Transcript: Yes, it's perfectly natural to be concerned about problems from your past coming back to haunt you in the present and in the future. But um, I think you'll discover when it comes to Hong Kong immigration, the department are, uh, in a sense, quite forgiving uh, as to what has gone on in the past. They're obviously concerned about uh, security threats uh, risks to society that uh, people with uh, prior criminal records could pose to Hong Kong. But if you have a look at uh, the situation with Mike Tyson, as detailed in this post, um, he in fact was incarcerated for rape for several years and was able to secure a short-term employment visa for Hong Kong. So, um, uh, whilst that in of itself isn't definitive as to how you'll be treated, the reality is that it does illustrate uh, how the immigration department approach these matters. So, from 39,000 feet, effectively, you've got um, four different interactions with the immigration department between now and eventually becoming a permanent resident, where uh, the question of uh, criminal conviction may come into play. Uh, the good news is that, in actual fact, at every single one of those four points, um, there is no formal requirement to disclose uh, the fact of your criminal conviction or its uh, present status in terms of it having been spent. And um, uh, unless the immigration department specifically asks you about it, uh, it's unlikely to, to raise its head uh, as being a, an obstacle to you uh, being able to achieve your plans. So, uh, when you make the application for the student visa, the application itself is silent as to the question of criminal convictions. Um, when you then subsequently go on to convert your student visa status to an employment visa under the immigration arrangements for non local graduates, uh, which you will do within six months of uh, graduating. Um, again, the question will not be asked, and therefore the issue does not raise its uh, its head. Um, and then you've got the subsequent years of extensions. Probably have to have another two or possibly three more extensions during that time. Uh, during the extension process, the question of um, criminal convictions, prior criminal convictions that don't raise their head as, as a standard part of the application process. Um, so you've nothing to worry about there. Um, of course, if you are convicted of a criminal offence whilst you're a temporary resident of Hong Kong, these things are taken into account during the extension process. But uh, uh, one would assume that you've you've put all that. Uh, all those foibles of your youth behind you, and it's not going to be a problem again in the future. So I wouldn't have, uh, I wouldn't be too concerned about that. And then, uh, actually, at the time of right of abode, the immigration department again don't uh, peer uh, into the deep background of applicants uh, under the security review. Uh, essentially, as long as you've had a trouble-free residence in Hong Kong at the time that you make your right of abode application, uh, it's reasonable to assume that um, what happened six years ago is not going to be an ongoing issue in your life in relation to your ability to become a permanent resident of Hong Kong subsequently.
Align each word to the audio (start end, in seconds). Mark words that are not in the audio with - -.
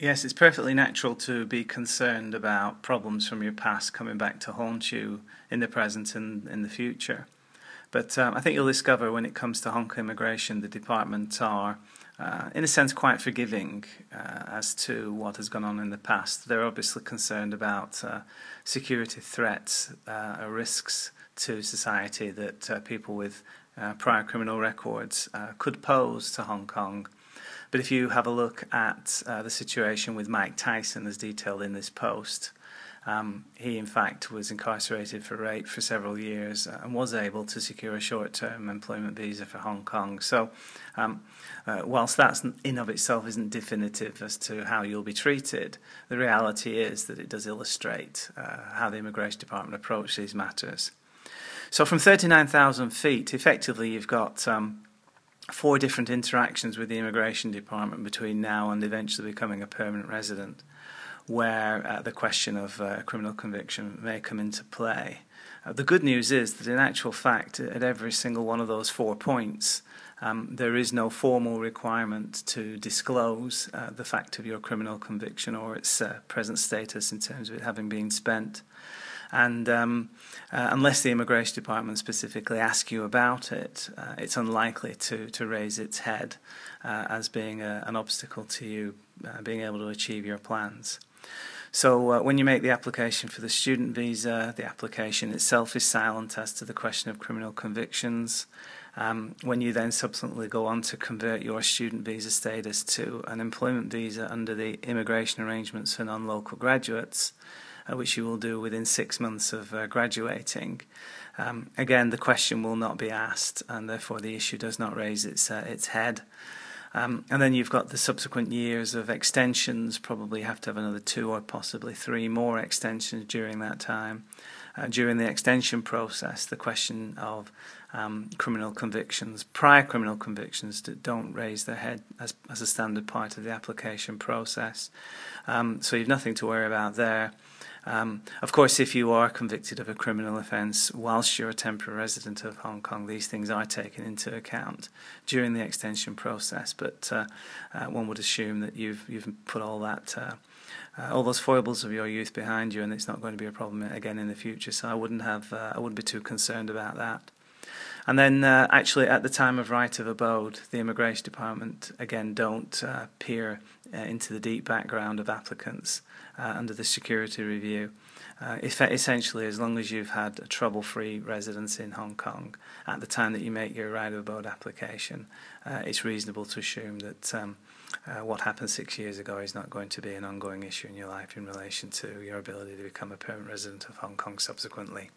Yes, 0.00 0.24
it's 0.24 0.32
perfectly 0.32 0.72
natural 0.72 1.14
to 1.16 1.44
be 1.44 1.62
concerned 1.62 2.34
about 2.34 2.80
problems 2.80 3.28
from 3.28 3.42
your 3.42 3.52
past 3.52 3.92
coming 3.92 4.16
back 4.16 4.40
to 4.40 4.52
haunt 4.52 4.90
you 4.90 5.20
in 5.50 5.60
the 5.60 5.68
present 5.68 6.14
and 6.14 6.48
in 6.48 6.62
the 6.62 6.70
future. 6.70 7.26
But 7.90 8.16
um, 8.16 8.34
I 8.34 8.40
think 8.40 8.54
you'll 8.54 8.66
discover 8.66 9.12
when 9.12 9.26
it 9.26 9.34
comes 9.34 9.60
to 9.60 9.70
Hong 9.70 9.88
Kong 9.88 9.98
immigration, 9.98 10.62
the 10.62 10.68
department 10.68 11.42
are, 11.42 11.78
uh, 12.18 12.48
in 12.54 12.64
a 12.64 12.66
sense, 12.66 12.94
quite 12.94 13.20
forgiving 13.20 13.84
uh, 14.10 14.44
as 14.48 14.74
to 14.86 15.12
what 15.12 15.36
has 15.36 15.50
gone 15.50 15.64
on 15.64 15.78
in 15.78 15.90
the 15.90 15.98
past. 15.98 16.48
They're 16.48 16.64
obviously 16.64 17.02
concerned 17.02 17.52
about 17.52 18.02
uh, 18.02 18.20
security 18.64 19.20
threats 19.20 19.92
uh, 20.08 20.46
risks 20.48 21.10
to 21.36 21.60
society 21.60 22.30
that 22.30 22.70
uh, 22.70 22.80
people 22.80 23.16
with 23.16 23.42
uh, 23.76 23.92
prior 23.94 24.22
criminal 24.22 24.58
records 24.58 25.28
could 25.58 25.82
pose 25.82 26.32
to 26.32 26.44
Hong 26.44 26.66
Kong. 26.66 27.06
But 27.70 27.80
if 27.80 27.90
you 27.90 28.08
have 28.10 28.26
a 28.26 28.30
look 28.30 28.64
at 28.72 29.22
uh, 29.26 29.42
the 29.42 29.50
situation 29.50 30.14
with 30.14 30.28
Mike 30.28 30.56
Tyson, 30.56 31.06
as 31.06 31.16
detailed 31.16 31.62
in 31.62 31.72
this 31.72 31.90
post, 31.90 32.52
um, 33.06 33.46
he 33.54 33.78
in 33.78 33.86
fact 33.86 34.30
was 34.30 34.50
incarcerated 34.50 35.24
for 35.24 35.36
rape 35.36 35.66
for 35.66 35.80
several 35.80 36.18
years 36.18 36.66
and 36.66 36.94
was 36.94 37.14
able 37.14 37.44
to 37.46 37.60
secure 37.60 37.96
a 37.96 38.00
short-term 38.00 38.68
employment 38.68 39.16
visa 39.16 39.46
for 39.46 39.58
Hong 39.58 39.84
Kong. 39.84 40.20
So, 40.20 40.50
um, 40.96 41.22
uh, 41.66 41.82
whilst 41.84 42.18
that 42.18 42.42
in 42.62 42.76
of 42.76 42.90
itself 42.90 43.26
isn't 43.26 43.50
definitive 43.50 44.20
as 44.22 44.36
to 44.38 44.64
how 44.66 44.82
you'll 44.82 45.02
be 45.02 45.14
treated, 45.14 45.78
the 46.08 46.18
reality 46.18 46.78
is 46.78 47.06
that 47.06 47.18
it 47.18 47.28
does 47.28 47.46
illustrate 47.46 48.30
uh, 48.36 48.58
how 48.74 48.90
the 48.90 48.98
immigration 48.98 49.40
department 49.40 49.74
approach 49.74 50.16
these 50.16 50.34
matters. 50.34 50.90
So, 51.70 51.84
from 51.84 52.00
39,000 52.00 52.90
feet, 52.90 53.32
effectively, 53.32 53.90
you've 53.90 54.08
got 54.08 54.46
um, 54.46 54.82
four 55.52 55.78
different 55.78 56.10
interactions 56.10 56.78
with 56.78 56.88
the 56.88 56.98
immigration 56.98 57.50
department 57.50 58.04
between 58.04 58.40
now 58.40 58.70
and 58.70 58.82
eventually 58.82 59.30
becoming 59.30 59.62
a 59.62 59.66
permanent 59.66 60.08
resident, 60.08 60.62
where 61.26 61.86
uh, 61.86 62.02
the 62.02 62.12
question 62.12 62.56
of 62.56 62.80
uh, 62.80 63.02
criminal 63.02 63.32
conviction 63.32 63.98
may 64.02 64.20
come 64.20 64.40
into 64.40 64.64
play. 64.64 65.18
Uh, 65.64 65.72
the 65.72 65.84
good 65.84 66.02
news 66.02 66.32
is 66.32 66.54
that, 66.54 66.66
in 66.66 66.78
actual 66.78 67.12
fact, 67.12 67.60
at 67.60 67.82
every 67.82 68.12
single 68.12 68.44
one 68.44 68.60
of 68.60 68.68
those 68.68 68.88
four 68.88 69.14
points, 69.14 69.82
um, 70.22 70.48
there 70.50 70.76
is 70.76 70.92
no 70.92 71.08
formal 71.08 71.58
requirement 71.58 72.42
to 72.46 72.76
disclose 72.76 73.70
uh, 73.72 73.90
the 73.90 74.04
fact 74.04 74.38
of 74.38 74.46
your 74.46 74.58
criminal 74.58 74.98
conviction 74.98 75.54
or 75.54 75.76
its 75.76 76.00
uh, 76.00 76.18
present 76.28 76.58
status 76.58 77.12
in 77.12 77.18
terms 77.18 77.48
of 77.48 77.56
it 77.56 77.62
having 77.62 77.88
been 77.88 78.10
spent. 78.10 78.62
And 79.32 79.68
um, 79.68 80.10
uh, 80.52 80.68
unless 80.72 81.02
the 81.02 81.10
immigration 81.10 81.54
department 81.54 81.98
specifically 81.98 82.58
asks 82.58 82.90
you 82.90 83.04
about 83.04 83.52
it, 83.52 83.88
uh, 83.96 84.14
it's 84.18 84.36
unlikely 84.36 84.94
to, 84.96 85.30
to 85.30 85.46
raise 85.46 85.78
its 85.78 86.00
head 86.00 86.36
uh, 86.84 87.06
as 87.08 87.28
being 87.28 87.62
a, 87.62 87.84
an 87.86 87.96
obstacle 87.96 88.44
to 88.44 88.66
you 88.66 88.94
uh, 89.26 89.42
being 89.42 89.60
able 89.60 89.78
to 89.78 89.88
achieve 89.88 90.24
your 90.24 90.38
plans. 90.38 90.98
So, 91.72 92.12
uh, 92.12 92.22
when 92.22 92.36
you 92.36 92.44
make 92.44 92.62
the 92.62 92.70
application 92.70 93.28
for 93.28 93.40
the 93.40 93.48
student 93.48 93.94
visa, 93.94 94.54
the 94.56 94.64
application 94.64 95.32
itself 95.32 95.76
is 95.76 95.84
silent 95.84 96.36
as 96.36 96.52
to 96.54 96.64
the 96.64 96.72
question 96.72 97.10
of 97.10 97.20
criminal 97.20 97.52
convictions. 97.52 98.46
Um, 98.96 99.36
when 99.44 99.60
you 99.60 99.72
then 99.72 99.92
subsequently 99.92 100.48
go 100.48 100.66
on 100.66 100.82
to 100.82 100.96
convert 100.96 101.42
your 101.42 101.62
student 101.62 102.02
visa 102.02 102.30
status 102.30 102.82
to 102.84 103.22
an 103.28 103.40
employment 103.40 103.92
visa 103.92 104.30
under 104.32 104.54
the 104.54 104.80
immigration 104.82 105.44
arrangements 105.44 105.94
for 105.94 106.04
non 106.04 106.26
local 106.26 106.58
graduates, 106.58 107.32
uh, 107.90 107.96
which 107.96 108.16
you 108.16 108.24
will 108.24 108.36
do 108.36 108.60
within 108.60 108.84
six 108.84 109.18
months 109.18 109.52
of 109.52 109.74
uh, 109.74 109.86
graduating. 109.86 110.80
Um, 111.38 111.70
again, 111.78 112.10
the 112.10 112.18
question 112.18 112.62
will 112.62 112.76
not 112.76 112.98
be 112.98 113.10
asked, 113.10 113.62
and 113.68 113.88
therefore 113.88 114.20
the 114.20 114.34
issue 114.34 114.58
does 114.58 114.78
not 114.78 114.96
raise 114.96 115.24
its 115.24 115.50
uh, 115.50 115.64
its 115.66 115.88
head. 115.88 116.22
Um, 116.92 117.24
and 117.30 117.40
then 117.40 117.54
you've 117.54 117.70
got 117.70 117.90
the 117.90 117.98
subsequent 117.98 118.50
years 118.50 118.94
of 118.94 119.08
extensions. 119.08 119.98
Probably 119.98 120.42
have 120.42 120.60
to 120.62 120.70
have 120.70 120.76
another 120.76 120.98
two 120.98 121.30
or 121.30 121.40
possibly 121.40 121.94
three 121.94 122.28
more 122.28 122.58
extensions 122.58 123.26
during 123.26 123.60
that 123.60 123.78
time. 123.78 124.24
Uh, 124.76 124.86
during 124.86 125.16
the 125.16 125.28
extension 125.28 125.82
process, 125.82 126.46
the 126.46 126.56
question 126.56 127.16
of 127.18 127.50
um, 127.92 128.30
criminal 128.38 128.72
convictions, 128.72 129.42
prior 129.42 129.82
criminal 129.82 130.16
convictions 130.16 130.82
that 130.82 131.02
don't 131.02 131.32
raise 131.32 131.64
their 131.64 131.76
head 131.76 132.02
as, 132.18 132.34
as 132.48 132.60
a 132.60 132.66
standard 132.66 133.06
part 133.06 133.36
of 133.36 133.44
the 133.44 133.50
application 133.50 134.18
process. 134.18 134.90
Um, 135.46 135.82
so 135.82 135.96
you've 135.96 136.08
nothing 136.08 136.34
to 136.34 136.46
worry 136.46 136.66
about 136.66 136.94
there. 136.94 137.32
Um, 137.86 138.22
of 138.42 138.52
course, 138.52 138.78
if 138.78 138.94
you 138.94 139.10
are 139.10 139.30
convicted 139.30 139.80
of 139.80 139.88
a 139.88 139.94
criminal 139.94 140.36
offence 140.36 140.92
whilst 140.92 141.38
you're 141.38 141.48
a 141.48 141.54
temporary 141.54 141.98
resident 141.98 142.44
of 142.44 142.58
Hong 142.58 142.82
Kong, 142.82 143.06
these 143.06 143.26
things 143.26 143.50
are 143.50 143.64
taken 143.64 144.04
into 144.04 144.34
account 144.34 144.90
during 145.26 145.54
the 145.54 145.62
extension 145.62 146.14
process. 146.14 146.74
But 146.74 147.08
uh, 147.10 147.24
uh, 147.72 147.86
one 147.86 148.06
would 148.08 148.18
assume 148.18 148.60
that 148.60 148.76
you've 148.76 149.04
you've 149.08 149.28
put 149.46 149.62
all 149.62 149.80
that. 149.80 150.14
Uh, 150.98 151.14
all 151.14 151.22
those 151.22 151.38
foibles 151.38 151.84
of 151.84 151.92
your 151.92 152.06
youth 152.06 152.32
behind 152.32 152.74
you, 152.74 152.82
and 152.82 152.92
it's 152.92 153.08
not 153.08 153.20
going 153.20 153.32
to 153.32 153.38
be 153.38 153.46
a 153.46 153.52
problem 153.52 153.82
again 153.82 154.18
in 154.18 154.28
the 154.28 154.34
future. 154.34 154.72
So 154.72 154.88
I 154.88 154.94
wouldn't 154.94 155.22
have, 155.22 155.52
uh, 155.52 155.72
I 155.74 155.78
wouldn't 155.78 155.96
be 155.96 156.02
too 156.02 156.20
concerned 156.20 156.70
about 156.70 156.96
that. 156.96 157.30
And 158.06 158.18
then, 158.18 158.44
uh, 158.44 158.66
actually, 158.70 159.06
at 159.06 159.22
the 159.22 159.28
time 159.28 159.58
of 159.58 159.70
right 159.70 159.98
of 159.98 160.06
abode, 160.06 160.60
the 160.70 160.78
immigration 160.78 161.24
department 161.24 161.92
again 161.98 162.34
don't 162.34 162.82
uh, 162.82 163.06
peer 163.18 163.60
uh, 163.92 163.98
into 163.98 164.32
the 164.32 164.40
deep 164.40 164.66
background 164.66 165.20
of 165.20 165.28
applicants 165.28 166.02
uh, 166.38 166.54
under 166.56 166.72
the 166.72 166.84
security 166.84 167.42
review. 167.42 167.90
Uh, 168.40 168.56
essentially, 168.62 169.46
as 169.46 169.60
long 169.60 169.76
as 169.76 169.90
you've 169.90 170.10
had 170.10 170.38
a 170.38 170.46
trouble-free 170.46 171.20
residence 171.20 171.78
in 171.78 171.90
Hong 171.90 172.14
Kong 172.14 172.54
at 172.86 173.00
the 173.00 173.06
time 173.06 173.34
that 173.34 173.42
you 173.42 173.50
make 173.50 173.76
your 173.76 173.90
right 173.90 174.10
of 174.10 174.20
abode 174.20 174.46
application, 174.46 175.26
uh, 175.66 175.82
it's 175.84 176.06
reasonable 176.06 176.46
to 176.46 176.60
assume 176.60 177.00
that 177.00 177.34
um, 177.34 177.56
what 178.22 178.40
happened 178.40 178.70
six 178.70 178.98
years 178.98 179.18
ago 179.18 179.36
is 179.38 179.54
not 179.54 179.68
going 179.68 179.90
to 179.90 180.00
be 180.00 180.14
an 180.14 180.24
ongoing 180.24 180.62
issue 180.62 180.88
in 180.88 180.94
your 180.94 181.08
life 181.08 181.36
in 181.36 181.44
relation 181.44 181.90
to 181.90 182.22
your 182.22 182.38
ability 182.38 182.76
to 182.76 182.82
become 182.82 183.12
a 183.12 183.16
permanent 183.18 183.50
resident 183.50 183.86
of 183.90 183.96
Hong 183.96 184.16
Kong 184.16 184.38
subsequently. 184.38 185.10